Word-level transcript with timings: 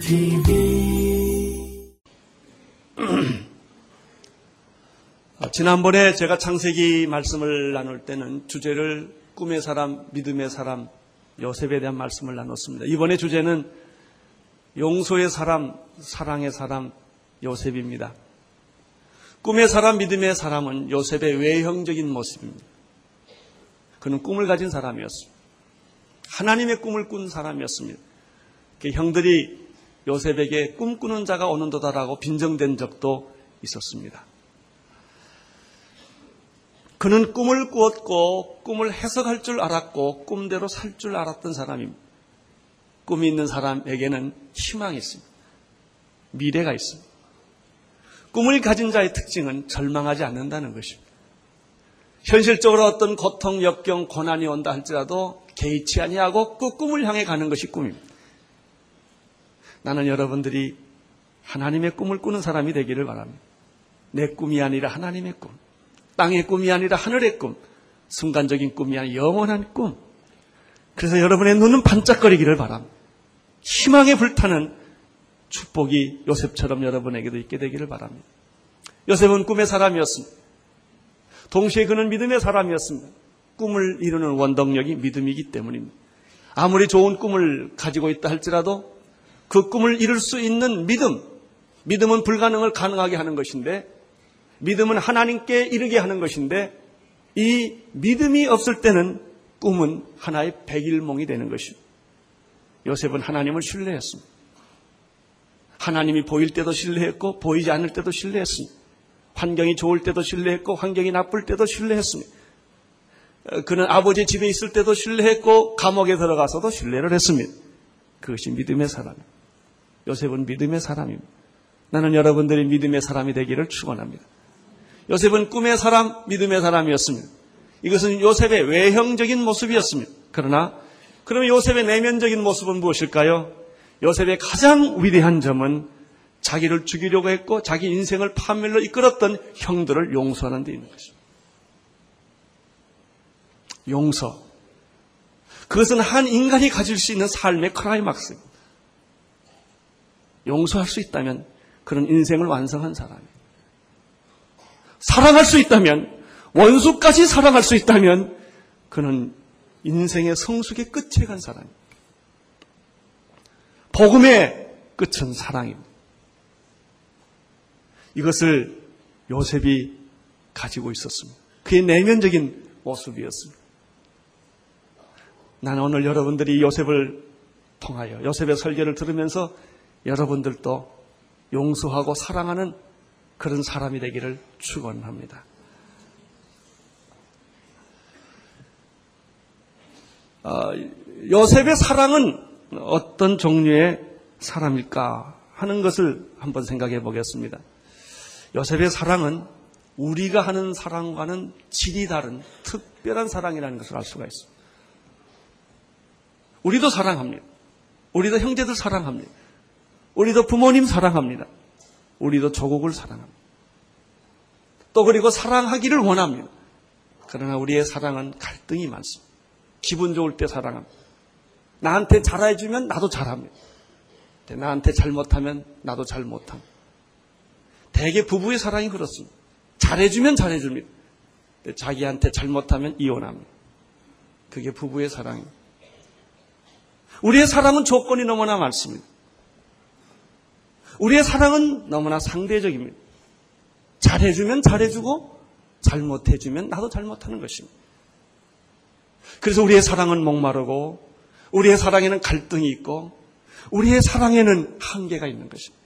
TV 0.00 1.92
지난번에 5.52 6.14
제가 6.14 6.38
창세기 6.38 7.06
말씀을 7.08 7.74
나눌 7.74 8.06
때는 8.06 8.48
주제를 8.48 9.14
꿈의 9.34 9.60
사람, 9.60 10.06
믿음의 10.12 10.48
사람, 10.48 10.88
요셉에 11.42 11.80
대한 11.80 11.94
말씀을 11.94 12.36
나눴습니다. 12.36 12.86
이번에 12.86 13.18
주제는 13.18 13.70
용서의 14.78 15.28
사람, 15.28 15.74
사랑의 15.98 16.52
사람, 16.52 16.92
요셉입니다. 17.42 18.14
꿈의 19.46 19.68
사람, 19.68 19.98
믿음의 19.98 20.34
사람은 20.34 20.90
요셉의 20.90 21.36
외형적인 21.36 22.10
모습입니다. 22.10 22.64
그는 24.00 24.20
꿈을 24.20 24.48
가진 24.48 24.70
사람이었습니다. 24.70 25.38
하나님의 26.26 26.80
꿈을 26.80 27.06
꾼 27.06 27.28
사람이었습니다. 27.28 28.00
그 28.80 28.90
형들이 28.90 29.68
요셉에게 30.08 30.72
꿈꾸는 30.72 31.26
자가 31.26 31.46
오는도다라고 31.46 32.18
빈정된 32.18 32.76
적도 32.76 33.32
있었습니다. 33.62 34.24
그는 36.98 37.32
꿈을 37.32 37.70
꾸었고 37.70 38.62
꿈을 38.64 38.92
해석할 38.92 39.44
줄 39.44 39.60
알았고 39.60 40.24
꿈대로 40.24 40.66
살 40.66 40.98
줄 40.98 41.14
알았던 41.14 41.52
사람입니다. 41.52 42.00
꿈이 43.04 43.28
있는 43.28 43.46
사람에게는 43.46 44.34
희망이 44.54 44.96
있습니다. 44.96 45.30
미래가 46.32 46.72
있습니다. 46.72 47.15
꿈을 48.36 48.60
가진 48.60 48.92
자의 48.92 49.14
특징은 49.14 49.66
절망하지 49.66 50.22
않는다는 50.22 50.74
것입니다. 50.74 51.10
현실적으로 52.22 52.84
어떤 52.84 53.16
고통, 53.16 53.62
역경, 53.62 54.08
고난이 54.08 54.46
온다 54.46 54.72
할지라도 54.72 55.42
개의치 55.54 56.02
아니하고 56.02 56.58
그 56.58 56.76
꿈을 56.76 57.06
향해 57.06 57.24
가는 57.24 57.48
것이 57.48 57.68
꿈입니다. 57.68 58.06
나는 59.80 60.06
여러분들이 60.06 60.76
하나님의 61.44 61.92
꿈을 61.92 62.18
꾸는 62.18 62.42
사람이 62.42 62.74
되기를 62.74 63.06
바랍니다. 63.06 63.40
내 64.10 64.26
꿈이 64.34 64.60
아니라 64.60 64.90
하나님의 64.90 65.36
꿈. 65.40 65.52
땅의 66.16 66.46
꿈이 66.46 66.70
아니라 66.70 66.98
하늘의 66.98 67.38
꿈. 67.38 67.56
순간적인 68.08 68.74
꿈이 68.74 68.98
아니라 68.98 69.14
영원한 69.14 69.72
꿈. 69.72 69.96
그래서 70.94 71.18
여러분의 71.20 71.54
눈은 71.54 71.84
반짝거리기를 71.84 72.58
바랍니다. 72.58 72.94
희망에 73.62 74.14
불타는 74.14 74.85
축복이 75.56 76.24
요셉처럼 76.28 76.84
여러분에게도 76.84 77.38
있게 77.38 77.58
되기를 77.58 77.88
바랍니다. 77.88 78.24
요셉은 79.08 79.44
꿈의 79.44 79.66
사람이었습니다. 79.66 80.36
동시에 81.50 81.86
그는 81.86 82.08
믿음의 82.10 82.40
사람이었습니다. 82.40 83.08
꿈을 83.56 83.98
이루는 84.02 84.32
원동력이 84.32 84.96
믿음이기 84.96 85.44
때문입니다. 85.44 85.94
아무리 86.54 86.88
좋은 86.88 87.16
꿈을 87.16 87.72
가지고 87.76 88.10
있다 88.10 88.28
할지라도 88.28 88.96
그 89.48 89.68
꿈을 89.70 90.00
이룰 90.02 90.20
수 90.20 90.40
있는 90.40 90.86
믿음, 90.86 91.22
믿음은 91.84 92.24
불가능을 92.24 92.72
가능하게 92.72 93.16
하는 93.16 93.34
것인데 93.34 93.86
믿음은 94.58 94.98
하나님께 94.98 95.66
이르게 95.66 95.98
하는 95.98 96.20
것인데 96.20 96.76
이 97.34 97.76
믿음이 97.92 98.46
없을 98.46 98.80
때는 98.80 99.20
꿈은 99.60 100.04
하나의 100.18 100.54
백일몽이 100.66 101.26
되는 101.26 101.48
것입니다. 101.48 101.86
요셉은 102.86 103.20
하나님을 103.20 103.62
신뢰했습니다. 103.62 104.35
하나님이 105.78 106.24
보일 106.24 106.50
때도 106.50 106.72
신뢰했고 106.72 107.38
보이지 107.40 107.70
않을 107.70 107.92
때도 107.92 108.10
신뢰했습니다. 108.10 108.74
환경이 109.34 109.76
좋을 109.76 110.00
때도 110.00 110.22
신뢰했고 110.22 110.74
환경이 110.74 111.12
나쁠 111.12 111.44
때도 111.44 111.66
신뢰했습니다. 111.66 112.30
그는 113.66 113.86
아버지 113.88 114.26
집에 114.26 114.48
있을 114.48 114.72
때도 114.72 114.94
신뢰했고 114.94 115.76
감옥에 115.76 116.16
들어가서도 116.16 116.70
신뢰를 116.70 117.12
했습니다. 117.12 117.52
그것이 118.20 118.50
믿음의 118.50 118.88
사람입니다. 118.88 119.26
요셉은 120.08 120.46
믿음의 120.46 120.80
사람입니다. 120.80 121.26
나는 121.90 122.14
여러분들이 122.14 122.64
믿음의 122.64 123.02
사람이 123.02 123.34
되기를 123.34 123.68
축원합니다. 123.68 124.24
요셉은 125.10 125.50
꿈의 125.50 125.76
사람, 125.76 126.24
믿음의 126.26 126.60
사람이었습니다. 126.60 127.28
이것은 127.82 128.20
요셉의 128.20 128.68
외형적인 128.68 129.40
모습이었습니다. 129.44 130.10
그러나 130.32 130.74
그러면 131.24 131.48
요셉의 131.50 131.84
내면적인 131.84 132.42
모습은 132.42 132.80
무엇일까요? 132.80 133.52
요셉의 134.02 134.38
가장 134.38 135.02
위대한 135.02 135.40
점은 135.40 135.88
자기를 136.40 136.84
죽이려고 136.84 137.28
했고 137.30 137.62
자기 137.62 137.86
인생을 137.86 138.34
파멸로 138.34 138.80
이끌었던 138.80 139.38
형들을 139.56 140.12
용서하는 140.12 140.64
데 140.64 140.72
있는 140.72 140.90
것입니다. 140.90 141.16
용서. 143.88 144.44
그것은 145.68 146.00
한 146.00 146.26
인간이 146.26 146.68
가질 146.68 146.98
수 146.98 147.12
있는 147.12 147.26
삶의 147.26 147.74
크라이막스입니다. 147.74 148.48
용서할 150.46 150.86
수 150.86 151.00
있다면 151.00 151.44
그런 151.84 152.06
인생을 152.06 152.46
완성한 152.46 152.94
사람이에요. 152.94 153.36
사랑할 154.98 155.44
수 155.44 155.58
있다면, 155.58 156.24
원수까지 156.52 157.26
사랑할 157.26 157.62
수 157.62 157.76
있다면, 157.76 158.36
그는 158.88 159.34
인생의 159.84 160.34
성숙의 160.34 160.86
끝에 160.86 161.26
간 161.26 161.38
사람입니다. 161.40 161.85
복음의 163.96 164.74
끝은 164.96 165.32
사랑입니다. 165.32 165.88
이것을 168.14 168.82
요셉이 169.30 169.96
가지고 170.52 170.92
있었습니다. 170.92 171.38
그의 171.64 171.82
내면적인 171.82 172.66
모습이었습니다. 172.84 173.60
나는 175.60 175.82
오늘 175.82 176.04
여러분들이 176.04 176.60
요셉을 176.60 177.24
통하여 177.80 178.22
요셉의 178.22 178.56
설교를 178.56 178.94
들으면서 178.94 179.54
여러분들도 180.04 180.92
용서하고 181.52 182.14
사랑하는 182.14 182.74
그런 183.38 183.62
사람이 183.62 184.00
되기를 184.00 184.38
축원합니다. 184.58 185.42
어, 190.44 190.72
요셉의 191.30 191.76
사랑은 191.76 192.45
어떤 192.72 193.38
종류의 193.38 194.00
사람일까 194.38 195.38
하는 195.54 195.82
것을 195.82 196.30
한번 196.38 196.64
생각해 196.64 197.00
보겠습니다. 197.02 197.58
요셉의 198.54 198.90
사랑은 198.90 199.44
우리가 199.96 200.42
하는 200.42 200.74
사랑과는 200.74 201.52
질이 201.70 202.06
다른 202.06 202.42
특별한 202.62 203.28
사랑이라는 203.28 203.78
것을 203.78 203.96
알 203.96 204.04
수가 204.04 204.24
있습니다. 204.24 204.56
우리도 206.62 206.90
사랑합니다. 206.90 207.44
우리도 208.12 208.38
형제들 208.38 208.74
사랑합니다. 208.74 209.30
우리도 210.14 210.46
부모님 210.46 210.84
사랑합니다. 210.84 211.46
우리도 212.18 212.52
조국을 212.52 212.92
사랑합니다. 212.92 213.36
또 214.92 215.04
그리고 215.04 215.30
사랑하기를 215.30 215.98
원합니다. 215.98 216.48
그러나 217.28 217.56
우리의 217.56 217.84
사랑은 217.84 218.34
갈등이 218.38 218.86
많습니다. 218.86 219.32
기분 219.82 220.14
좋을 220.14 220.36
때 220.36 220.46
사랑합니다. 220.46 221.05
나한테 221.80 222.22
잘해주면 222.22 222.88
나도 222.88 223.08
잘합니다. 223.08 223.54
나한테 224.50 224.92
잘못하면 224.92 225.64
나도 225.82 226.04
잘못합니다. 226.04 226.68
대개 227.92 228.24
부부의 228.26 228.58
사랑이 228.58 228.88
그렇습니다. 228.88 229.34
잘해주면 229.78 230.36
잘해줍니다. 230.36 230.86
자기한테 231.76 232.30
잘못하면 232.30 232.94
이혼합니다. 232.98 233.46
그게 234.50 234.70
부부의 234.70 235.08
사랑입니다. 235.08 235.50
우리의 237.22 237.46
사랑은 237.46 237.84
조건이 237.84 238.24
너무나 238.24 238.56
많습니다. 238.56 239.04
우리의 240.98 241.24
사랑은 241.24 241.88
너무나 241.88 242.18
상대적입니다. 242.18 242.96
잘해주면 244.00 244.62
잘해주고 244.62 245.40
잘못해주면 245.80 246.68
나도 246.68 246.88
잘못하는 246.88 247.40
것입니다. 247.40 247.76
그래서 249.40 249.62
우리의 249.62 249.82
사랑은 249.82 250.22
목마르고 250.22 251.05
우리의 251.56 251.78
사랑에는 251.78 252.20
갈등이 252.20 252.68
있고 252.68 253.18
우리의 253.70 254.02
사랑에는 254.02 254.78
한계가 254.80 255.26
있는 255.26 255.48
것입니다. 255.48 255.84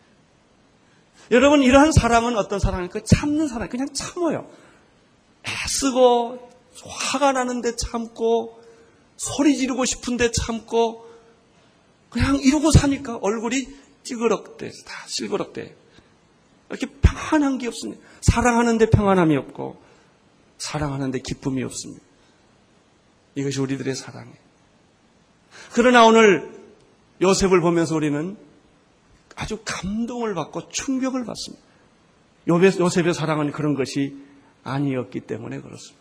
여러분 1.31 1.63
이러한 1.63 1.93
사랑은 1.93 2.37
어떤 2.37 2.59
사랑일까? 2.59 3.01
참는 3.05 3.47
사랑, 3.47 3.69
그냥 3.69 3.93
참어요. 3.93 4.51
애쓰고 5.47 6.51
화가 6.83 7.33
나는데 7.33 7.77
참고 7.77 8.61
소리 9.17 9.57
지르고 9.57 9.85
싶은데 9.85 10.33
참고 10.33 11.09
그냥 12.09 12.37
이러고 12.37 12.73
사니까 12.73 13.19
얼굴이 13.23 13.69
찌그럽대, 14.03 14.71
다 14.85 15.05
실그럽대. 15.07 15.77
이렇게 16.69 16.87
평안한 17.01 17.59
게 17.59 17.69
없습니다. 17.69 18.03
사랑하는데 18.23 18.91
평안함이 18.91 19.37
없고 19.37 19.81
사랑하는데 20.59 21.21
기쁨이 21.21 21.63
없습니다. 21.63 22.03
이것이 23.37 23.61
우리들의 23.61 23.95
사랑이에요. 23.95 24.50
그러나 25.73 26.05
오늘 26.05 26.51
요셉을 27.21 27.61
보면서 27.61 27.95
우리는 27.95 28.37
아주 29.37 29.59
감동을 29.65 30.35
받고 30.35 30.69
충격을 30.69 31.25
받습니다. 31.25 31.65
요셉의 32.49 33.15
사랑은 33.15 33.53
그런 33.53 33.75
것이 33.75 34.17
아니었기 34.65 35.21
때문에 35.21 35.61
그렇습니다. 35.61 36.01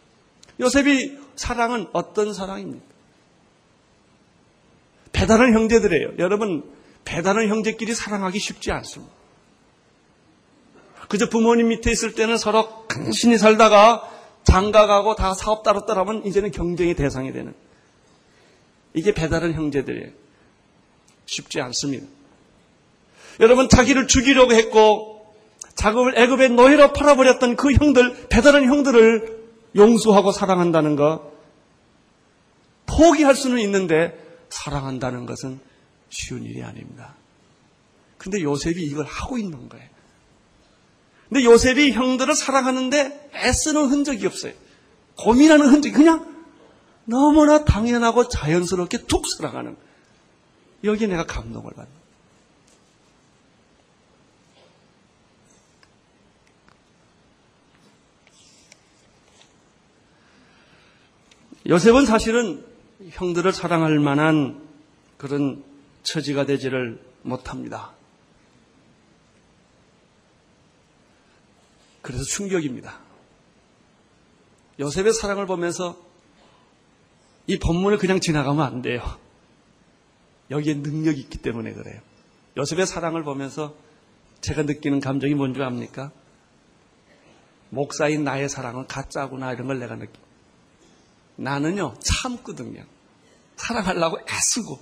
요셉이 0.60 1.18
사랑은 1.36 1.88
어떤 1.94 2.34
사랑입니까? 2.34 2.86
배다른 5.12 5.54
형제들이에요. 5.54 6.14
여러분, 6.20 6.64
배다른 7.06 7.50
형제끼리 7.50 7.94
사랑하기 7.94 8.40
쉽지 8.40 8.72
않습니다. 8.72 9.14
그저 11.08 11.28
부모님 11.28 11.70
밑에 11.70 11.92
있을 11.92 12.14
때는 12.14 12.38
서로 12.38 12.86
간신히 12.88 13.38
살다가 13.38 14.08
장가가고 14.44 15.16
다 15.16 15.34
사업 15.34 15.64
따로 15.64 15.86
따라하면 15.86 16.26
이제는 16.26 16.52
경쟁의 16.52 16.96
대상이 16.96 17.34
되는. 17.34 17.54
이게 18.94 19.14
배다른 19.14 19.54
형제들이에요. 19.54 20.12
쉽지 21.26 21.62
않습니다. 21.62 22.08
여러분, 23.40 23.70
자기를 23.70 24.08
죽이려고 24.08 24.54
했고, 24.54 25.36
자금을 25.76 26.18
애굽의 26.18 26.50
노예로 26.50 26.94
팔아버렸던 26.94 27.56
그 27.56 27.72
형들, 27.72 28.28
배다른 28.30 28.66
형들을 28.66 29.40
용서하고 29.76 30.32
사랑한다는 30.32 30.96
것, 30.96 31.32
포기할 32.86 33.36
수는 33.36 33.60
있는데, 33.60 34.18
사랑한다는 34.50 35.26
것은 35.26 35.60
쉬운 36.10 36.44
일이 36.44 36.64
아닙니다. 36.64 37.16
근데 38.18 38.42
요셉이 38.42 38.84
이걸 38.84 39.06
하고 39.06 39.38
있는 39.38 39.70
거예요. 39.70 39.88
근데 41.30 41.44
요셉이 41.44 41.92
형들을 41.92 42.34
사랑하는데 42.34 43.32
애쓰는 43.36 43.86
흔적이 43.88 44.26
없어요. 44.26 44.54
고민하는 45.16 45.68
흔적이 45.68 45.96
그냥 45.96 46.39
너무나 47.10 47.66
당연하고 47.66 48.28
자연스럽게 48.28 49.06
툭 49.08 49.28
사랑하는 49.28 49.76
여기 50.84 51.08
내가 51.08 51.26
감동을 51.26 51.72
받는 51.74 51.92
요셉은 61.68 62.06
사실은 62.06 62.66
형들을 63.10 63.52
사랑할 63.54 64.00
만한 64.00 64.62
그런 65.18 65.64
처지가 66.04 66.46
되지를 66.46 67.04
못합니다. 67.24 67.92
그래서 72.02 72.24
충격입니다. 72.24 73.00
요셉의 74.80 75.14
사랑을 75.14 75.46
보면서 75.46 76.09
이 77.50 77.58
본문을 77.58 77.98
그냥 77.98 78.20
지나가면 78.20 78.64
안 78.64 78.84
돼요. 78.84 79.02
여기에 80.52 80.76
능력이 80.76 81.20
있기 81.22 81.40
때문에 81.40 81.74
그래요. 81.74 82.00
요셉의 82.58 82.86
사랑을 82.86 83.24
보면서 83.24 83.76
제가 84.42 84.62
느끼는 84.62 85.00
감정이 85.00 85.34
뭔지 85.34 85.60
압니까? 85.60 86.12
목사인 87.72 88.24
나의 88.24 88.50
사랑은 88.50 88.86
가짜구나 88.86 89.52
이런 89.54 89.66
걸 89.66 89.80
내가 89.80 89.96
느끼. 89.96 90.12
나는요 91.38 91.96
참거든요. 91.98 92.86
사랑하려고 93.56 94.20
애쓰고 94.30 94.80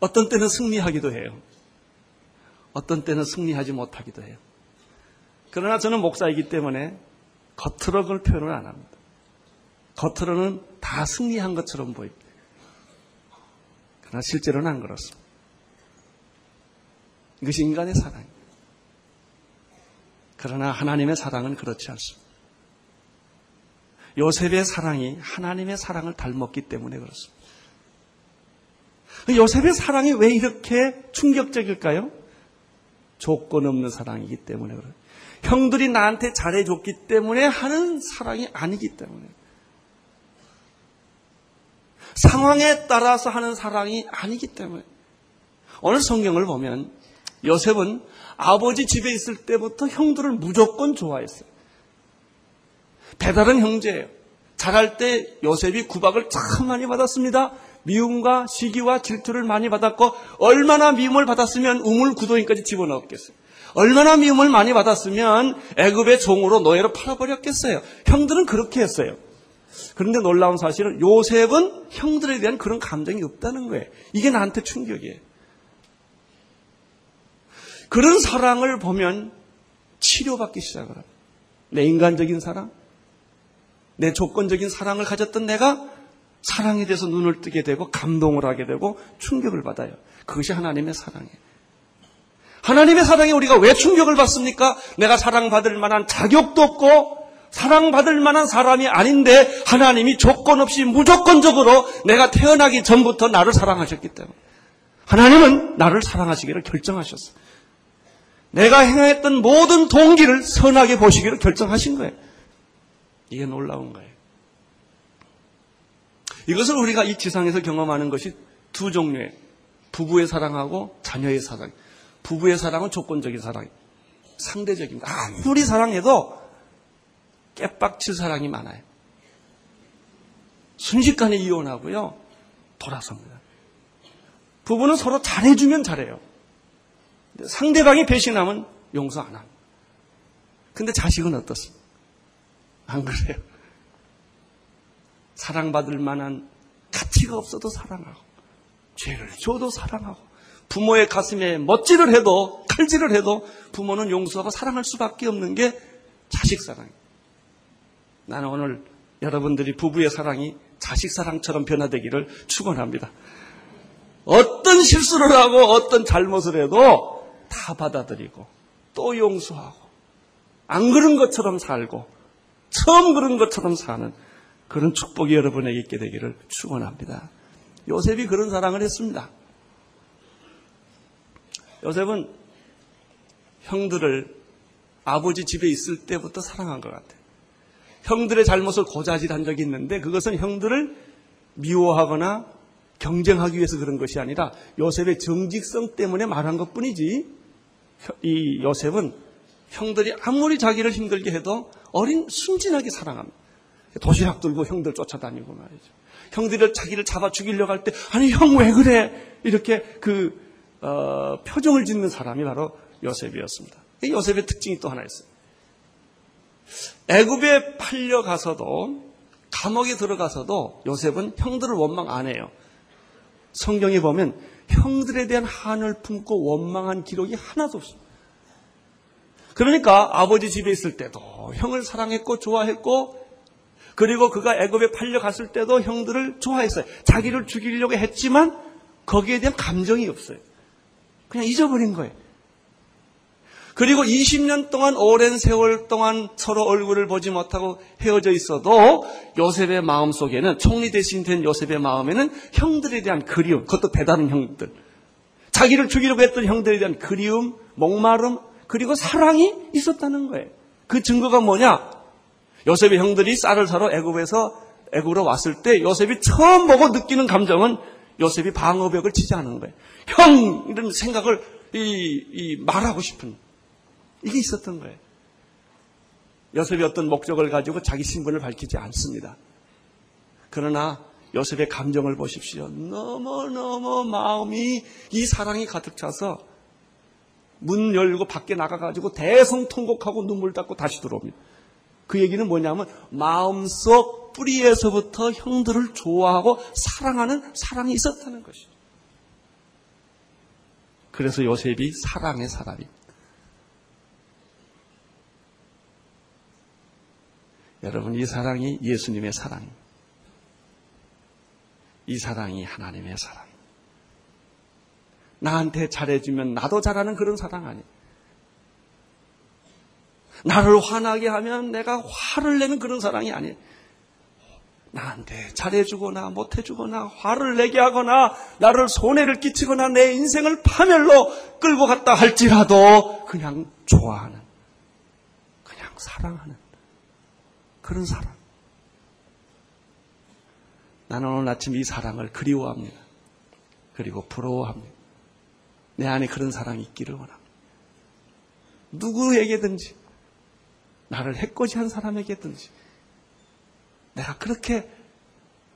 어떤 0.00 0.28
때는 0.28 0.48
승리하기도 0.48 1.12
해요. 1.12 1.40
어떤 2.72 3.04
때는 3.04 3.22
승리하지 3.22 3.70
못하기도 3.70 4.24
해요. 4.24 4.36
그러나 5.52 5.78
저는 5.78 6.00
목사이기 6.00 6.48
때문에 6.48 6.98
겉으로 7.60 8.02
그걸 8.02 8.22
표현을 8.22 8.50
안 8.50 8.66
합니다. 8.66 8.90
겉으로는 9.96 10.62
다 10.80 11.04
승리한 11.04 11.54
것처럼 11.54 11.92
보입니다. 11.92 12.24
그러나 14.00 14.22
실제로는 14.22 14.66
안 14.66 14.80
그렇습니다. 14.80 15.20
이것이 17.42 17.62
인간의 17.62 17.94
사랑입니다. 17.94 18.40
그러나 20.38 20.72
하나님의 20.72 21.16
사랑은 21.16 21.54
그렇지 21.54 21.90
않습니다. 21.90 22.30
요셉의 24.16 24.64
사랑이 24.64 25.18
하나님의 25.20 25.76
사랑을 25.76 26.14
닮았기 26.14 26.62
때문에 26.62 26.98
그렇습니다. 26.98 27.40
요셉의 29.28 29.74
사랑이 29.74 30.12
왜 30.14 30.34
이렇게 30.34 31.10
충격적일까요? 31.12 32.10
조건 33.18 33.66
없는 33.66 33.90
사랑이기 33.90 34.38
때문에 34.38 34.74
그래요. 34.74 34.94
형들이 35.42 35.88
나한테 35.88 36.32
잘해줬기 36.32 37.06
때문에 37.08 37.44
하는 37.46 38.00
사랑이 38.00 38.48
아니기 38.52 38.96
때문에. 38.96 39.26
상황에 42.14 42.86
따라서 42.86 43.30
하는 43.30 43.54
사랑이 43.54 44.06
아니기 44.10 44.48
때문에. 44.48 44.82
오늘 45.80 46.00
성경을 46.00 46.44
보면 46.44 46.90
요셉은 47.44 48.02
아버지 48.36 48.86
집에 48.86 49.10
있을 49.12 49.36
때부터 49.36 49.86
형들을 49.86 50.32
무조건 50.32 50.94
좋아했어요. 50.94 51.48
배다른 53.18 53.60
형제예요. 53.60 54.08
자랄 54.56 54.98
때 54.98 55.26
요셉이 55.42 55.84
구박을 55.84 56.28
참 56.28 56.66
많이 56.66 56.86
받았습니다. 56.86 57.52
미움과 57.82 58.46
시기와 58.46 59.00
질투를 59.00 59.42
많이 59.42 59.70
받았고 59.70 60.12
얼마나 60.38 60.92
미움을 60.92 61.24
받았으면 61.24 61.80
우물 61.80 62.14
구도인까지 62.14 62.64
집어넣었겠어요. 62.64 63.39
얼마나 63.74 64.16
미움을 64.16 64.48
많이 64.48 64.72
받았으면 64.72 65.60
애굽의 65.76 66.20
종으로 66.20 66.60
노예로 66.60 66.92
팔아버렸겠어요. 66.92 67.82
형들은 68.06 68.46
그렇게 68.46 68.80
했어요. 68.80 69.16
그런데 69.94 70.18
놀라운 70.20 70.56
사실은 70.56 71.00
요셉은 71.00 71.86
형들에 71.90 72.40
대한 72.40 72.58
그런 72.58 72.78
감정이 72.78 73.22
없다는 73.22 73.68
거예요. 73.68 73.84
이게 74.12 74.30
나한테 74.30 74.62
충격이에요. 74.62 75.16
그런 77.88 78.20
사랑을 78.20 78.78
보면 78.78 79.32
치료받기 79.98 80.60
시작을 80.60 80.88
합니다. 80.90 81.08
내 81.70 81.84
인간적인 81.84 82.40
사랑, 82.40 82.70
내 83.96 84.12
조건적인 84.12 84.68
사랑을 84.68 85.04
가졌던 85.04 85.46
내가 85.46 85.88
사랑에 86.42 86.86
대해서 86.86 87.06
눈을 87.06 87.40
뜨게 87.42 87.62
되고 87.62 87.90
감동을 87.90 88.44
하게 88.44 88.66
되고 88.66 88.98
충격을 89.18 89.62
받아요. 89.62 89.92
그것이 90.26 90.52
하나님의 90.52 90.94
사랑이에요. 90.94 91.49
하나님의 92.70 93.04
사랑에 93.04 93.32
우리가 93.32 93.56
왜 93.56 93.74
충격을 93.74 94.14
받습니까? 94.14 94.76
내가 94.96 95.16
사랑받을 95.16 95.76
만한 95.76 96.06
자격도 96.06 96.62
없고 96.62 97.18
사랑받을 97.50 98.20
만한 98.20 98.46
사람이 98.46 98.86
아닌데 98.86 99.48
하나님이 99.66 100.18
조건 100.18 100.60
없이 100.60 100.84
무조건적으로 100.84 101.88
내가 102.04 102.30
태어나기 102.30 102.84
전부터 102.84 103.28
나를 103.28 103.52
사랑하셨기 103.52 104.08
때문에 104.10 104.34
하나님은 105.04 105.78
나를 105.78 106.00
사랑하시기를 106.02 106.62
결정하셨어요. 106.62 107.34
내가 108.52 108.80
행했던 108.80 109.42
모든 109.42 109.88
동기를 109.88 110.44
선하게 110.44 110.98
보시기를 110.98 111.38
결정하신 111.40 111.98
거예요. 111.98 112.12
이게 113.30 113.46
놀라운 113.46 113.92
거예요. 113.92 114.08
이것을 116.46 116.76
우리가 116.76 117.02
이 117.02 117.18
지상에서 117.18 117.60
경험하는 117.60 118.10
것이 118.10 118.34
두 118.72 118.92
종류의 118.92 119.32
부부의 119.90 120.28
사랑하고 120.28 120.96
자녀의 121.02 121.40
사랑. 121.40 121.72
부부의 122.22 122.58
사랑은 122.58 122.90
조건적인 122.90 123.40
사랑. 123.40 123.68
상대적입니다. 124.38 125.06
아무리 125.08 125.62
사랑해도 125.62 126.40
깨빡칠 127.54 128.14
사랑이 128.14 128.48
많아요. 128.48 128.82
순식간에 130.78 131.36
이혼하고요. 131.36 132.18
돌아섭니다. 132.78 133.38
부부는 134.64 134.96
서로 134.96 135.20
잘해주면 135.20 135.82
잘해요. 135.82 136.18
상대방이 137.46 138.06
배신하면 138.06 138.66
용서 138.94 139.20
안 139.20 139.34
합니다. 139.34 139.56
근데 140.72 140.92
자식은 140.92 141.34
어떻습니까? 141.34 141.80
안 142.86 143.04
그래요? 143.04 143.36
사랑받을 145.34 145.98
만한 145.98 146.48
가치가 146.90 147.36
없어도 147.36 147.68
사랑하고, 147.68 148.20
죄를 148.96 149.30
줘도 149.38 149.70
사랑하고, 149.70 150.20
부모의 150.70 151.08
가슴에 151.08 151.58
멋지를 151.58 152.14
해도, 152.14 152.64
칼질을 152.68 153.12
해도 153.14 153.46
부모는 153.72 154.10
용서하고 154.10 154.50
사랑할 154.50 154.84
수밖에 154.84 155.26
없는 155.26 155.54
게 155.54 155.78
자식 156.30 156.62
사랑이에요. 156.62 156.94
나는 158.26 158.48
오늘 158.48 158.84
여러분들이 159.20 159.76
부부의 159.76 160.08
사랑이 160.08 160.56
자식 160.78 161.12
사랑처럼 161.12 161.64
변화되기를 161.64 162.28
축원합니다. 162.46 163.10
어떤 164.24 164.82
실수를 164.82 165.32
하고 165.32 165.58
어떤 165.58 166.04
잘못을 166.04 166.62
해도 166.62 167.28
다 167.48 167.74
받아들이고 167.74 168.46
또 168.94 169.18
용서하고 169.18 169.76
안 170.68 170.92
그런 170.92 171.16
것처럼 171.16 171.58
살고 171.58 172.06
처음 172.70 173.14
그런 173.14 173.38
것처럼 173.38 173.74
사는 173.74 174.12
그런 174.68 174.94
축복이 174.94 175.34
여러분에게 175.34 175.80
있게 175.80 175.98
되기를 175.98 176.36
축원합니다. 176.46 177.28
요셉이 177.88 178.28
그런 178.28 178.50
사랑을 178.50 178.82
했습니다. 178.82 179.28
요셉은 181.84 182.28
형들을 183.62 184.34
아버지 185.04 185.44
집에 185.44 185.68
있을 185.68 185.98
때부터 186.06 186.40
사랑한 186.40 186.80
것 186.80 186.90
같아요. 186.90 187.20
형들의 188.02 188.44
잘못을 188.44 188.84
고자질한 188.84 189.44
적이 189.44 189.62
있는데 189.62 190.00
그것은 190.00 190.36
형들을 190.38 190.96
미워하거나 191.54 192.46
경쟁하기 192.98 193.56
위해서 193.56 193.78
그런 193.78 193.98
것이 193.98 194.18
아니라 194.18 194.52
요셉의 194.78 195.18
정직성 195.18 195.96
때문에 195.96 196.26
말한 196.26 196.56
것 196.58 196.72
뿐이지 196.74 197.26
이 198.22 198.62
요셉은 198.62 199.12
형들이 199.70 200.14
아무리 200.22 200.58
자기를 200.58 200.90
힘들게 200.90 201.30
해도 201.30 201.70
어린 201.92 202.26
순진하게 202.28 202.90
사랑합니다. 202.90 203.36
도시락 204.00 204.40
들고 204.40 204.64
형들 204.66 204.94
쫓아다니고 204.94 205.52
말이죠. 205.52 205.84
형들이 206.32 206.72
자기를 206.72 207.04
잡아 207.04 207.30
죽이려고 207.30 207.72
할 207.72 207.84
때 207.84 207.92
아니 208.12 208.30
형 208.30 208.56
왜 208.56 208.70
그래 208.70 209.36
이렇게 209.42 209.82
그 210.00 210.49
어, 210.82 211.42
표정을 211.44 211.84
짓는 211.84 212.08
사람이 212.08 212.44
바로 212.44 212.76
요셉이었습니다. 213.02 213.76
요셉의 214.04 214.46
특징이 214.46 214.80
또 214.80 214.88
하나 214.88 215.02
있어요. 215.02 215.28
애굽에 217.08 217.76
팔려 217.76 218.22
가서도 218.22 219.10
감옥에 219.50 219.96
들어가서도 219.96 220.82
요셉은 220.86 221.34
형들을 221.36 221.74
원망 221.74 222.10
안 222.10 222.26
해요. 222.26 222.50
성경에 223.52 224.00
보면 224.00 224.38
형들에 224.68 225.26
대한 225.26 225.44
한을 225.44 226.02
품고 226.02 226.44
원망한 226.44 227.02
기록이 227.04 227.34
하나도 227.34 227.78
없습니다. 227.78 228.08
그러니까 229.54 230.08
아버지 230.12 230.48
집에 230.50 230.70
있을 230.70 230.96
때도 230.96 231.20
형을 231.56 231.82
사랑했고 231.82 232.38
좋아했고 232.38 233.18
그리고 233.96 234.30
그가 234.30 234.56
애굽에 234.56 234.92
팔려갔을 234.92 235.48
때도 235.48 235.82
형들을 235.82 236.36
좋아했어요. 236.40 236.84
자기를 237.04 237.46
죽이려고 237.46 237.94
했지만 237.94 238.56
거기에 239.04 239.40
대한 239.40 239.56
감정이 239.56 240.08
없어요. 240.08 240.38
그냥 241.30 241.46
잊어버린 241.46 241.94
거예요. 241.94 242.12
그리고 243.74 244.02
20년 244.02 244.68
동안 244.68 244.94
오랜 244.96 245.38
세월 245.38 245.88
동안 245.88 246.28
서로 246.36 246.64
얼굴을 246.64 247.06
보지 247.06 247.30
못하고 247.30 247.80
헤어져 248.02 248.30
있어도 248.30 249.04
요셉의 249.38 249.80
마음 249.80 250.12
속에는 250.12 250.58
총리 250.58 250.90
대신 250.90 251.22
된 251.22 251.42
요셉의 251.42 251.78
마음에는 251.78 252.30
형들에 252.52 253.00
대한 253.00 253.24
그리움, 253.24 253.64
그것도 253.64 253.90
대단한 253.90 254.28
형들. 254.28 254.70
자기를 255.52 255.88
죽이려고 255.88 256.20
했던 256.20 256.44
형들에 256.44 256.78
대한 256.78 256.98
그리움, 256.98 257.54
목마름, 257.76 258.38
그리고 258.66 258.94
사랑이 258.94 259.54
있었다는 259.72 260.28
거예요. 260.28 260.48
그 260.86 261.02
증거가 261.02 261.40
뭐냐? 261.40 261.90
요셉의 262.66 262.98
형들이 262.98 263.36
쌀을 263.36 263.66
사러 263.66 263.90
애굽에서 263.90 264.60
애굽으로 264.92 265.24
왔을 265.24 265.62
때 265.62 265.80
요셉이 265.80 266.20
처음 266.20 266.66
보고 266.66 266.88
느끼는 266.88 267.26
감정은 267.26 267.78
요셉이 268.20 268.52
방어벽을 268.52 269.12
치지 269.12 269.34
않은 269.34 269.60
거예요. 269.60 269.74
형 270.08 270.66
이런 270.68 270.92
생각을 270.92 271.42
이, 271.74 272.24
이 272.32 272.56
말하고 272.56 273.00
싶은 273.00 273.36
이게 274.22 274.38
있었던 274.38 274.80
거예요. 274.80 274.96
요셉이 276.54 276.82
어떤 276.82 277.08
목적을 277.08 277.48
가지고 277.50 277.80
자기 277.82 278.02
신분을 278.02 278.40
밝히지 278.40 278.76
않습니다. 278.76 279.36
그러나 280.50 281.02
요셉의 281.34 281.68
감정을 281.68 282.16
보십시오. 282.16 282.68
너무너무 282.68 284.04
마음이 284.04 284.84
이 285.12 285.26
사랑이 285.26 285.64
가득 285.66 285.96
차서 285.96 286.38
문 287.60 287.94
열고 287.94 288.24
밖에 288.24 288.54
나가가지고 288.54 289.12
대성통곡하고 289.12 290.26
눈물 290.26 290.52
닦고 290.52 290.74
다시 290.74 291.00
들어옵니다. 291.00 291.36
그 292.06 292.20
얘기는 292.20 292.46
뭐냐면 292.48 292.86
마음속 293.10 294.29
뿌리에서부터 294.40 295.32
형들을 295.32 295.92
좋아하고 295.92 296.58
사랑하는 296.74 297.52
사랑이 297.54 297.92
있었다는 297.92 298.42
것이죠. 298.42 298.70
그래서 301.10 301.44
요셉이 301.44 301.92
사랑의 301.92 302.48
사람입니다. 302.48 303.00
여러분, 307.82 308.14
이 308.14 308.24
사랑이 308.24 308.78
예수님의 308.82 309.32
사랑입니다. 309.32 309.80
이 312.06 312.18
사랑이 312.18 312.64
하나님의 312.64 313.16
사랑. 313.18 313.44
나한테 315.38 315.88
잘해주면 315.88 316.54
나도 316.54 316.80
잘하는 316.80 317.14
그런 317.16 317.36
사랑 317.36 317.66
아니에요. 317.66 317.84
나를 320.44 320.80
화나게 320.80 321.28
하면 321.28 321.70
내가 321.70 322.02
화를 322.02 322.58
내는 322.58 322.78
그런 322.78 323.00
사랑이 323.00 323.32
아니에요. 323.32 323.56
나한테 324.92 325.54
잘해주거나 325.54 326.30
못해주거나 326.30 327.06
화를 327.16 327.56
내게 327.56 327.78
하거나 327.78 328.34
나를 328.58 328.88
손해를 328.88 329.40
끼치거나 329.40 329.88
내 329.88 330.12
인생을 330.12 330.62
파멸로 330.62 331.58
끌고 331.60 331.86
갔다 331.86 332.14
할지라도 332.14 333.24
그냥 333.24 333.70
좋아하는, 333.86 334.40
그냥 335.62 335.88
사랑하는 335.96 336.56
그런 337.82 338.04
사랑. 338.04 338.34
나는 341.08 341.28
오늘 341.28 341.48
아침 341.48 341.76
이 341.76 341.84
사랑을 341.84 342.32
그리워합니다. 342.32 342.96
그리고 343.94 344.24
부러워합니다. 344.28 344.94
내 345.96 346.06
안에 346.06 346.26
그런 346.26 346.50
사랑이 346.50 346.82
있기를 346.82 347.14
원합니다. 347.14 347.50
누구에게든지 348.92 349.94
나를 351.08 351.36
해코지한 351.36 351.88
사람에게든지 351.88 352.70
내가 354.20 354.36
그렇게 354.36 354.88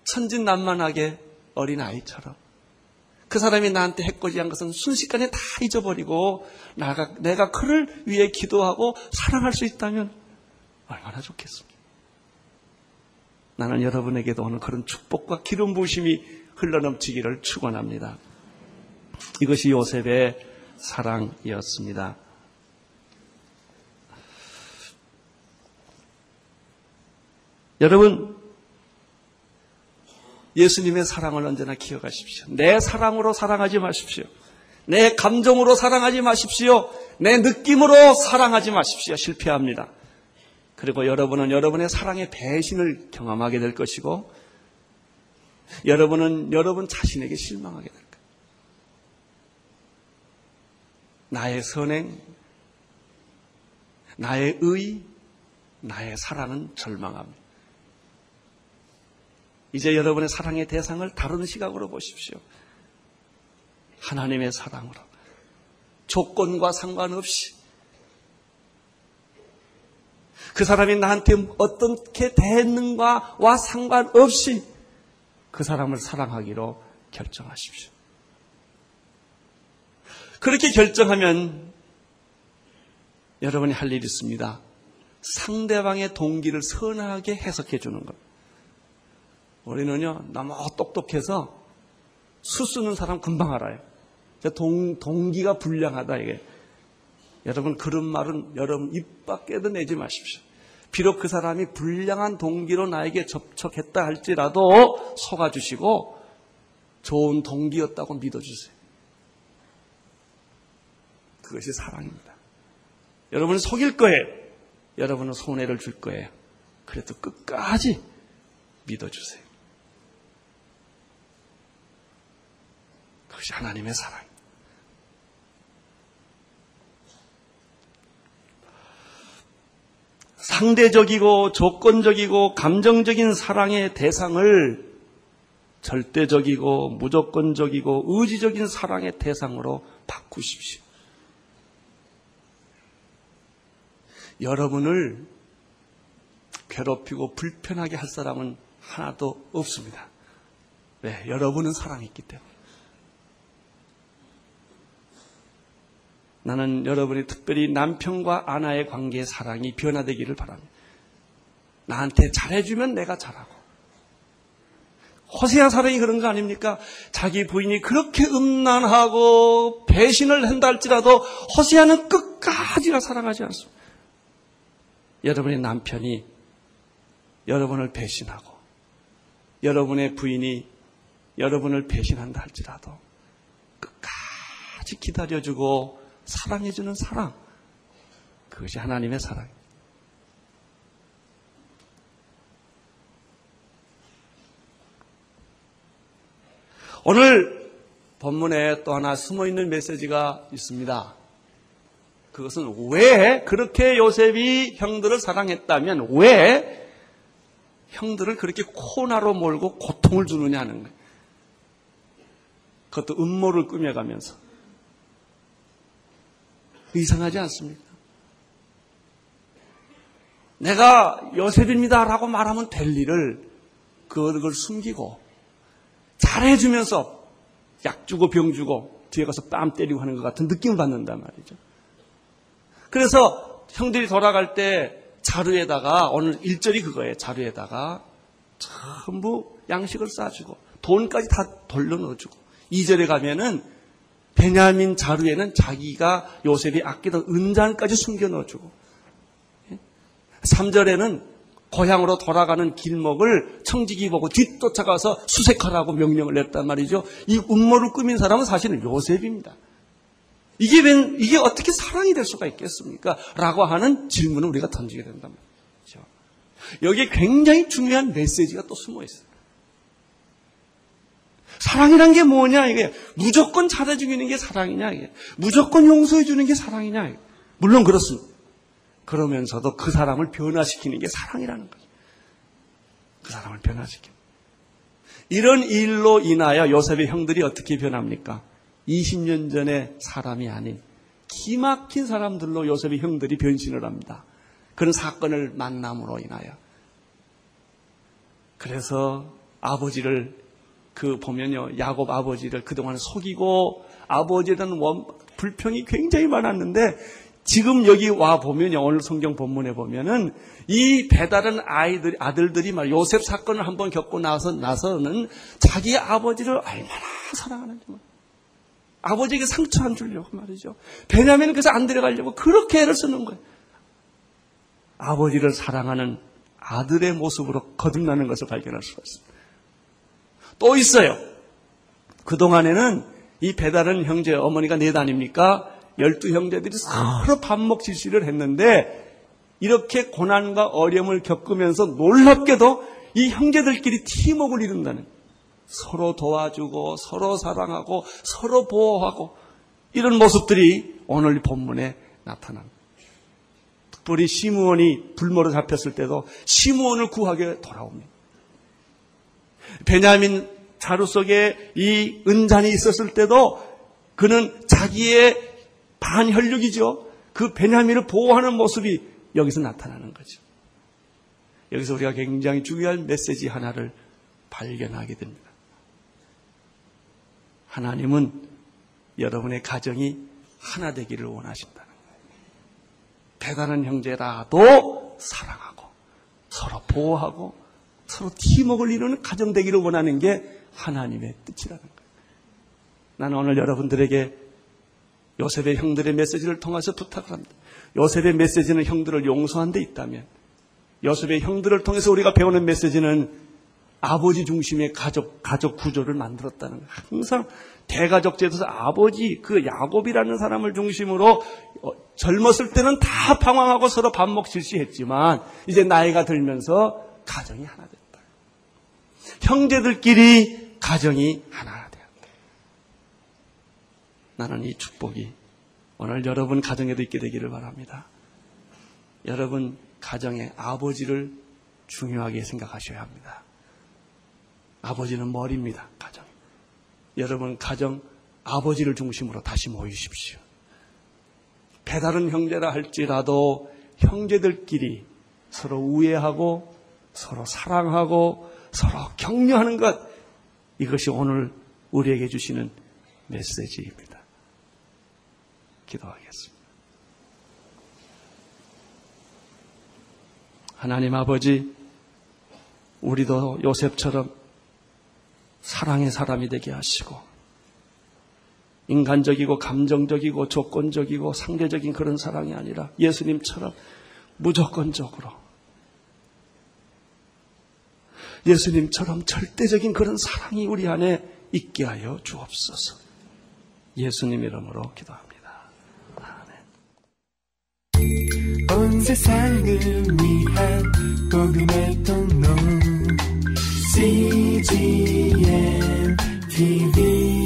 천진난만하게 0.04 1.18
어린 1.54 1.80
아이처럼 1.80 2.34
그 3.28 3.38
사람이 3.38 3.70
나한테 3.70 4.04
해코지한 4.04 4.48
것은 4.50 4.70
순식간에 4.72 5.30
다 5.30 5.38
잊어버리고 5.62 6.46
나가, 6.76 7.14
내가 7.18 7.50
그를 7.50 8.04
위해 8.06 8.28
기도하고 8.28 8.94
사랑할 9.12 9.52
수 9.52 9.64
있다면 9.64 10.12
얼마나 10.88 11.20
좋겠습니까? 11.20 11.74
나는 13.56 13.82
여러분에게도 13.82 14.42
오늘 14.42 14.60
그런 14.60 14.84
축복과 14.84 15.42
기름 15.42 15.74
부심이 15.74 16.22
흘러넘치기를 16.56 17.40
축원합니다. 17.40 18.18
이것이 19.40 19.70
요셉의 19.70 20.38
사랑이었습니다. 20.76 22.16
여러분, 27.80 28.36
예수님의 30.56 31.04
사랑을 31.04 31.44
언제나 31.46 31.74
기억하십시오. 31.74 32.46
내 32.50 32.78
사랑으로 32.78 33.32
사랑하지 33.32 33.78
마십시오. 33.80 34.24
내 34.86 35.14
감정으로 35.14 35.74
사랑하지 35.74 36.20
마십시오. 36.20 36.90
내 37.18 37.38
느낌으로 37.38 38.14
사랑하지 38.14 38.70
마십시오. 38.70 39.16
실패합니다. 39.16 39.90
그리고 40.76 41.06
여러분은 41.06 41.50
여러분의 41.50 41.88
사랑의 41.88 42.30
배신을 42.30 43.08
경험하게 43.10 43.58
될 43.58 43.74
것이고, 43.74 44.30
여러분은 45.86 46.52
여러분 46.52 46.86
자신에게 46.86 47.34
실망하게 47.34 47.88
될 47.88 47.96
거예요. 47.96 48.24
나의 51.30 51.62
선행, 51.62 52.20
나의 54.16 54.58
의, 54.60 55.02
나의 55.80 56.16
사랑은 56.16 56.70
절망합니다. 56.76 57.43
이제 59.74 59.96
여러분의 59.96 60.28
사랑의 60.28 60.68
대상을 60.68 61.14
다른 61.16 61.44
시각으로 61.44 61.88
보십시오. 61.88 62.38
하나님의 63.98 64.52
사랑으로. 64.52 65.00
조건과 66.06 66.70
상관없이. 66.70 67.56
그 70.54 70.64
사람이 70.64 70.94
나한테 70.94 71.34
어떻게 71.58 72.36
대했는가와 72.36 73.56
상관없이 73.56 74.62
그 75.50 75.64
사람을 75.64 75.96
사랑하기로 75.96 76.80
결정하십시오. 77.10 77.90
그렇게 80.38 80.70
결정하면 80.70 81.72
여러분이 83.42 83.72
할 83.72 83.90
일이 83.90 84.04
있습니다. 84.04 84.60
상대방의 85.20 86.14
동기를 86.14 86.62
선하게 86.62 87.34
해석해 87.34 87.80
주는 87.80 88.06
것. 88.06 88.23
우리는요, 89.64 90.26
너무 90.28 90.54
똑똑해서 90.76 91.62
수 92.42 92.66
쓰는 92.66 92.94
사람 92.94 93.20
금방 93.20 93.52
알아요. 93.52 93.78
동, 94.54 94.98
동기가 94.98 95.58
불량하다, 95.58 96.16
이게. 96.18 96.44
여러분, 97.46 97.76
그런 97.76 98.04
말은 98.04 98.56
여러분 98.56 98.90
입 98.94 99.26
밖에도 99.26 99.70
내지 99.70 99.96
마십시오. 99.96 100.42
비록 100.92 101.18
그 101.18 101.28
사람이 101.28 101.72
불량한 101.74 102.38
동기로 102.38 102.86
나에게 102.86 103.26
접촉했다 103.26 104.04
할지라도 104.04 105.16
속아주시고 105.16 106.18
좋은 107.02 107.42
동기였다고 107.42 108.14
믿어주세요. 108.14 108.74
그것이 111.42 111.72
사랑입니다. 111.72 112.34
여러분은 113.32 113.58
속일 113.58 113.96
거예요. 113.96 114.24
여러분은 114.96 115.32
손해를 115.32 115.78
줄 115.78 116.00
거예요. 116.00 116.28
그래도 116.86 117.14
끝까지 117.14 118.00
믿어주세요. 118.86 119.43
그것이 123.34 123.52
하나님의 123.52 123.94
사랑. 123.94 124.24
상대적이고 130.36 131.52
조건적이고 131.52 132.54
감정적인 132.54 133.34
사랑의 133.34 133.94
대상을 133.94 134.94
절대적이고 135.82 136.90
무조건적이고 136.90 138.04
의지적인 138.06 138.68
사랑의 138.68 139.18
대상으로 139.18 139.84
바꾸십시오. 140.06 140.82
여러분을 144.40 145.26
괴롭히고 146.68 147.34
불편하게 147.34 147.96
할 147.96 148.08
사람은 148.08 148.56
하나도 148.80 149.48
없습니다. 149.52 150.08
왜? 151.02 151.24
여러분은 151.26 151.72
사랑이 151.72 152.04
있기 152.06 152.22
때문에. 152.22 152.53
나는 156.44 156.84
여러분이 156.84 157.26
특별히 157.26 157.72
남편과 157.72 158.44
아나의 158.46 158.86
관계의 158.86 159.24
사랑이 159.24 159.74
변화되기를 159.74 160.36
바랍니다. 160.36 160.70
나한테 161.86 162.30
잘해주면 162.30 162.94
내가 162.94 163.16
잘하고. 163.18 163.52
호세아 165.40 165.70
사랑이 165.70 165.98
그런 165.98 166.20
거 166.20 166.28
아닙니까? 166.28 166.78
자기 167.10 167.46
부인이 167.46 167.80
그렇게 167.80 168.24
음란하고 168.24 169.86
배신을 169.86 170.48
한다 170.48 170.68
할지라도 170.68 171.18
호세아는 171.56 172.08
끝까지나 172.08 173.00
사랑하지 173.00 173.42
않습니다. 173.44 173.74
여러분의 175.24 175.58
남편이 175.60 176.24
여러분을 177.48 177.92
배신하고 177.92 178.52
여러분의 179.62 180.14
부인이 180.14 180.68
여러분을 181.38 181.88
배신한다 181.88 182.42
할지라도 182.42 182.92
끝까지 183.80 185.00
기다려주고 185.00 186.03
사랑해주는 186.24 186.94
사랑. 186.94 187.32
그것이 188.48 188.78
하나님의 188.78 189.20
사랑. 189.20 189.48
오늘 197.04 197.70
본문에 198.18 198.82
또 198.84 198.94
하나 198.94 199.14
숨어 199.14 199.46
있는 199.46 199.68
메시지가 199.68 200.48
있습니다. 200.52 201.14
그것은 202.32 202.90
왜 202.90 203.44
그렇게 203.44 203.98
요셉이 203.98 204.76
형들을 204.76 205.20
사랑했다면 205.20 206.08
왜 206.10 206.90
형들을 207.90 208.36
그렇게 208.36 208.62
코나로 208.64 209.34
몰고 209.34 209.78
고통을 209.78 210.26
주느냐 210.26 210.60
하는 210.60 210.82
거예요. 210.82 210.96
그것도 212.90 213.22
음모를 213.22 213.66
꾸며가면서. 213.66 214.43
이상하지 216.98 217.38
않습니까? 217.38 217.82
내가 220.58 221.30
요셉입니다라고 221.36 222.26
말하면 222.26 222.70
될 222.70 222.96
일을 222.96 223.48
그걸 224.08 224.54
숨기고 224.54 225.18
잘해주면서 226.18 227.24
약 227.84 228.06
주고 228.06 228.30
병 228.30 228.52
주고 228.52 229.02
뒤에 229.10 229.24
가서 229.24 229.42
뺨 229.50 229.72
때리고 229.72 230.00
하는 230.00 230.16
것 230.16 230.22
같은 230.22 230.48
느낌을 230.48 230.76
받는단 230.76 231.20
말이죠. 231.20 231.56
그래서 232.90 233.66
형들이 233.70 234.06
돌아갈 234.06 234.54
때 234.54 235.02
자루에다가 235.22 236.10
오늘 236.10 236.38
일절이 236.42 236.82
그거예요. 236.82 237.14
자루에다가 237.14 238.04
전부 238.58 239.58
양식을 239.68 240.06
싸주고 240.08 240.56
돈까지 240.82 241.28
다 241.28 241.48
돌려 241.66 241.96
넣어주고 241.96 242.36
2절에 242.72 243.06
가면은 243.06 243.62
베냐민 244.34 244.96
자루에는 244.96 245.54
자기가 245.54 246.40
요셉이 246.44 246.82
아끼던 246.82 247.26
은잔까지 247.28 247.96
숨겨 247.96 248.28
넣어주고 248.28 248.70
3절에는 250.42 251.34
고향으로 251.70 252.18
돌아가는 252.18 252.74
길목을 252.74 253.60
청지기 253.64 254.08
보고 254.10 254.28
뒤쫓아가서 254.28 255.22
수색하라고 255.26 255.92
명령을 255.92 256.34
냈단 256.34 256.66
말이죠. 256.66 257.04
이 257.26 257.40
음모를 257.50 257.90
꾸민 257.92 258.16
사람은 258.16 258.44
사실은 258.44 258.82
요셉입니다. 258.82 259.56
이게 260.58 260.80
웬, 260.82 261.16
이게 261.18 261.36
어떻게 261.36 261.72
사랑이 261.72 262.14
될 262.14 262.24
수가 262.24 262.46
있겠습니까? 262.46 263.16
라고 263.36 263.64
하는 263.64 264.08
질문을 264.08 264.48
우리가 264.50 264.70
던지게 264.70 265.02
된단 265.02 265.32
말이죠. 265.32 266.06
여기에 266.82 267.08
굉장히 267.08 267.68
중요한 267.68 268.12
메시지가 268.12 268.62
또 268.68 268.74
숨어 268.76 269.02
있어요. 269.02 269.33
사랑이란 271.58 272.12
게 272.12 272.22
뭐냐, 272.22 272.66
이게. 272.66 272.92
무조건 273.14 273.68
잘해주는 273.68 274.26
게 274.26 274.36
사랑이냐, 274.36 274.92
이게. 274.92 275.12
무조건 275.36 275.86
용서해주는 275.86 276.44
게 276.46 276.54
사랑이냐, 276.54 277.08
이게. 277.08 277.18
물론 277.58 277.84
그렇습니다. 277.84 278.28
그러면서도 279.04 279.76
그 279.76 279.90
사람을 279.90 280.30
변화시키는 280.30 280.98
게 280.98 281.08
사랑이라는 281.08 281.70
거죠. 281.70 281.84
그 283.22 283.32
사람을 283.32 283.60
변화시키는. 283.60 284.14
이런 285.28 285.62
일로 285.62 286.20
인하여 286.20 286.68
요셉의 286.70 287.06
형들이 287.06 287.42
어떻게 287.42 287.78
변합니까? 287.78 288.42
20년 288.88 289.50
전의 289.50 289.94
사람이 289.98 290.48
아닌 290.48 290.80
기막힌 291.28 292.06
사람들로 292.06 292.66
요셉의 292.66 292.98
형들이 292.98 293.38
변신을 293.38 293.84
합니다. 293.84 294.24
그런 294.74 294.92
사건을 294.92 295.52
만남으로 295.54 296.18
인하여. 296.18 296.52
그래서 298.58 299.32
아버지를 299.60 300.36
그 300.94 301.18
보면요. 301.18 301.76
야곱 301.78 302.08
아버지를 302.08 302.64
그동안 302.64 302.96
속이고 302.96 303.84
아버지에 304.06 304.54
대한 304.56 304.78
원, 304.78 305.04
불평이 305.36 305.84
굉장히 305.84 306.26
많았는데 306.26 306.96
지금 307.42 307.84
여기 307.86 308.08
와 308.08 308.40
보면요. 308.40 308.82
오늘 308.82 309.00
성경 309.02 309.36
본문에 309.36 309.74
보면은 309.74 310.32
이 310.66 311.08
배다른 311.08 311.60
아이들, 311.66 312.16
아들들이 312.18 312.72
말 312.72 312.90
요셉 312.90 313.22
사건을 313.22 313.66
한번 313.66 313.90
겪고 313.90 314.20
나서, 314.20 314.52
나서는 314.52 315.28
자기 315.58 315.98
아버지를 315.98 316.56
얼마나 316.56 317.00
사랑하는지. 317.34 317.84
아버지에게 319.02 319.44
상처 319.44 319.84
안 319.84 319.94
주려고 319.94 320.34
말이죠. 320.34 320.76
베냐민은 321.08 321.52
그래서 321.52 321.68
안 321.68 321.86
데려가려고 321.86 322.34
그렇게 322.34 322.80
애를 322.80 322.94
쓰는 322.94 323.26
거예요. 323.26 323.38
아버지를 324.96 325.50
사랑하는 325.50 326.18
아들의 326.58 327.12
모습으로 327.12 327.74
거듭나는 327.76 328.26
것을 328.26 328.46
발견할 328.46 328.82
수가 328.82 329.02
있습니다. 329.04 329.33
또 330.58 330.76
있어요. 330.76 331.16
그동안에는 332.24 333.04
이 333.40 333.54
배달은 333.54 334.04
형제, 334.04 334.34
어머니가 334.34 334.76
네 334.76 334.92
아닙니까? 334.94 335.68
열두 335.98 336.34
형제들이 336.34 336.76
서로 336.76 337.40
반목 337.40 337.82
질시를 337.82 338.24
했는데 338.24 339.04
이렇게 339.60 340.06
고난과 340.06 340.66
어려움을 340.66 341.22
겪으면서 341.22 341.86
놀랍게도 341.86 342.84
이 343.14 343.28
형제들끼리 343.28 344.04
팀웍을 344.04 344.62
이룬다는 344.62 345.06
서로 345.66 346.16
도와주고 346.16 346.96
서로 346.96 347.36
사랑하고 347.36 348.04
서로 348.22 348.66
보호하고 348.66 349.36
이런 349.92 350.18
모습들이 350.18 351.00
오늘 351.06 351.40
본문에 351.40 351.96
나타납니다. 352.24 352.74
특별히 353.90 354.26
시므온이 354.26 355.14
불모로 355.16 355.52
잡혔을 355.52 355.94
때도 355.94 356.24
시므온을 356.44 357.10
구하게 357.10 357.60
돌아옵니다. 357.60 358.13
베냐민 359.84 360.48
자루 360.78 361.06
속에 361.06 361.72
이 361.74 362.22
은잔이 362.26 362.68
있었을 362.68 363.14
때도 363.14 363.62
그는 364.16 364.66
자기의 364.66 365.54
반혈육이죠. 366.00 367.10
그 367.32 367.52
베냐민을 367.54 368.06
보호하는 368.06 368.54
모습이 368.54 369.00
여기서 369.34 369.60
나타나는 369.60 370.14
거죠. 370.14 370.40
여기서 371.72 371.94
우리가 371.94 372.12
굉장히 372.12 372.62
중요한 372.62 373.06
메시지 373.06 373.48
하나를 373.48 373.92
발견하게 374.50 375.14
됩니다. 375.14 375.50
하나님은 377.66 378.48
여러분의 379.18 379.62
가정이 379.62 380.18
하나 380.60 380.94
되기를 380.94 381.26
원하신다는 381.26 381.88
거예요. 381.88 382.20
대단한 383.38 383.84
형제라도 383.84 385.16
사랑하고 385.18 385.88
서로 386.48 386.80
보호하고 386.86 387.63
서로 388.14 388.30
팀웍을 388.36 388.92
이루는 388.92 389.22
가정 389.22 389.52
되기를 389.52 389.80
원하는 389.80 390.18
게 390.20 390.42
하나님의 390.74 391.34
뜻이라는 391.44 391.82
거예요. 391.82 392.10
나는 393.16 393.36
오늘 393.36 393.56
여러분들에게 393.56 394.36
요셉의 395.40 395.76
형들의 395.76 396.14
메시지를 396.14 396.60
통해서 396.60 396.92
부탁을 396.92 397.32
합니다. 397.32 397.50
요셉의 397.96 398.34
메시지는 398.34 398.84
형들을 398.84 399.24
용서한 399.24 399.72
데 399.72 399.80
있다면 399.80 400.24
요셉의 401.02 401.40
형들을 401.40 401.82
통해서 401.82 402.10
우리가 402.12 402.34
배우는 402.34 402.64
메시지는 402.64 403.30
아버지 404.00 404.44
중심의 404.44 404.92
가족, 404.92 405.42
가족 405.42 405.76
구조를 405.76 406.14
만들었다는 406.14 406.78
거예요. 406.78 406.90
항상 407.10 407.48
대가족 407.86 408.38
제도에서 408.38 408.64
아버지, 408.64 409.40
그 409.42 409.64
야곱이라는 409.64 410.38
사람을 410.38 410.74
중심으로 410.74 411.42
어, 411.82 411.90
젊었을 412.16 412.70
때는 412.70 412.98
다 413.00 413.38
방황하고 413.38 413.88
서로 413.88 414.12
반목 414.12 414.46
질시했지만 414.46 415.42
이제 415.66 415.84
나이가 415.84 416.24
들면서 416.24 417.02
가정이 417.26 417.64
하나 417.64 417.86
됐다. 417.86 418.03
형제들끼리 419.44 420.78
가정이 420.80 421.44
하나 421.50 421.88
되었다. 421.90 422.28
나는 424.36 424.64
이 424.64 424.74
축복이 424.74 425.32
오늘 425.98 426.24
여러분 426.24 426.60
가정에도 426.60 427.02
있게 427.02 427.18
되기를 427.18 427.50
바랍니다. 427.50 428.06
여러분 429.26 429.78
가정의 430.00 430.52
아버지를 430.56 431.32
중요하게 431.86 432.42
생각하셔야 432.42 433.00
합니다. 433.00 433.42
아버지는 434.82 435.30
머리입니다. 435.30 435.88
가정. 435.98 436.24
여러분 437.16 437.56
가정 437.58 438.02
아버지를 438.44 438.94
중심으로 438.94 439.42
다시 439.42 439.68
모이십시오. 439.68 440.38
배다른 441.84 442.30
형제라 442.30 442.72
할지라도 442.72 443.70
형제들끼리 443.98 445.04
서로 445.50 445.78
우애하고 445.78 446.74
서로 447.12 447.44
사랑하고 447.44 448.53
서로 448.74 449.08
격려하는 449.16 449.76
것 449.76 449.98
이것이 450.78 451.10
오늘 451.10 451.52
우리에게 451.92 452.26
주시는 452.28 452.70
메시지입니다. 453.28 454.20
기도하겠습니다. 455.86 456.64
하나님 460.74 461.14
아버지, 461.14 461.72
우리도 463.00 463.60
요셉처럼 463.62 464.30
사랑의 465.62 466.10
사람이 466.10 466.48
되게 466.48 466.72
하시고, 466.72 467.16
인간적이고 468.88 469.58
감정적이고 469.58 470.48
조건적이고 470.48 471.32
상대적인 471.32 471.92
그런 471.92 472.16
사랑이 472.16 472.52
아니라 472.52 472.90
예수님처럼 472.98 473.72
무조건적으로 474.36 475.43
예수님처럼 478.46 479.24
절대적인 479.24 479.92
그런 479.92 480.16
사랑이 480.16 480.66
우리 480.66 480.86
안에 480.86 481.22
있게 481.52 481.84
하여 481.84 482.18
주옵소서. 482.22 482.96
예수님 483.96 484.42
이름으로 484.44 484.92
기도합니다. 484.94 485.34
온 488.76 489.00
세상을 489.00 489.64
위한 489.64 490.92
복음의 491.30 492.02
통로 492.02 492.48
CGM 493.94 495.46
TV 496.50 497.43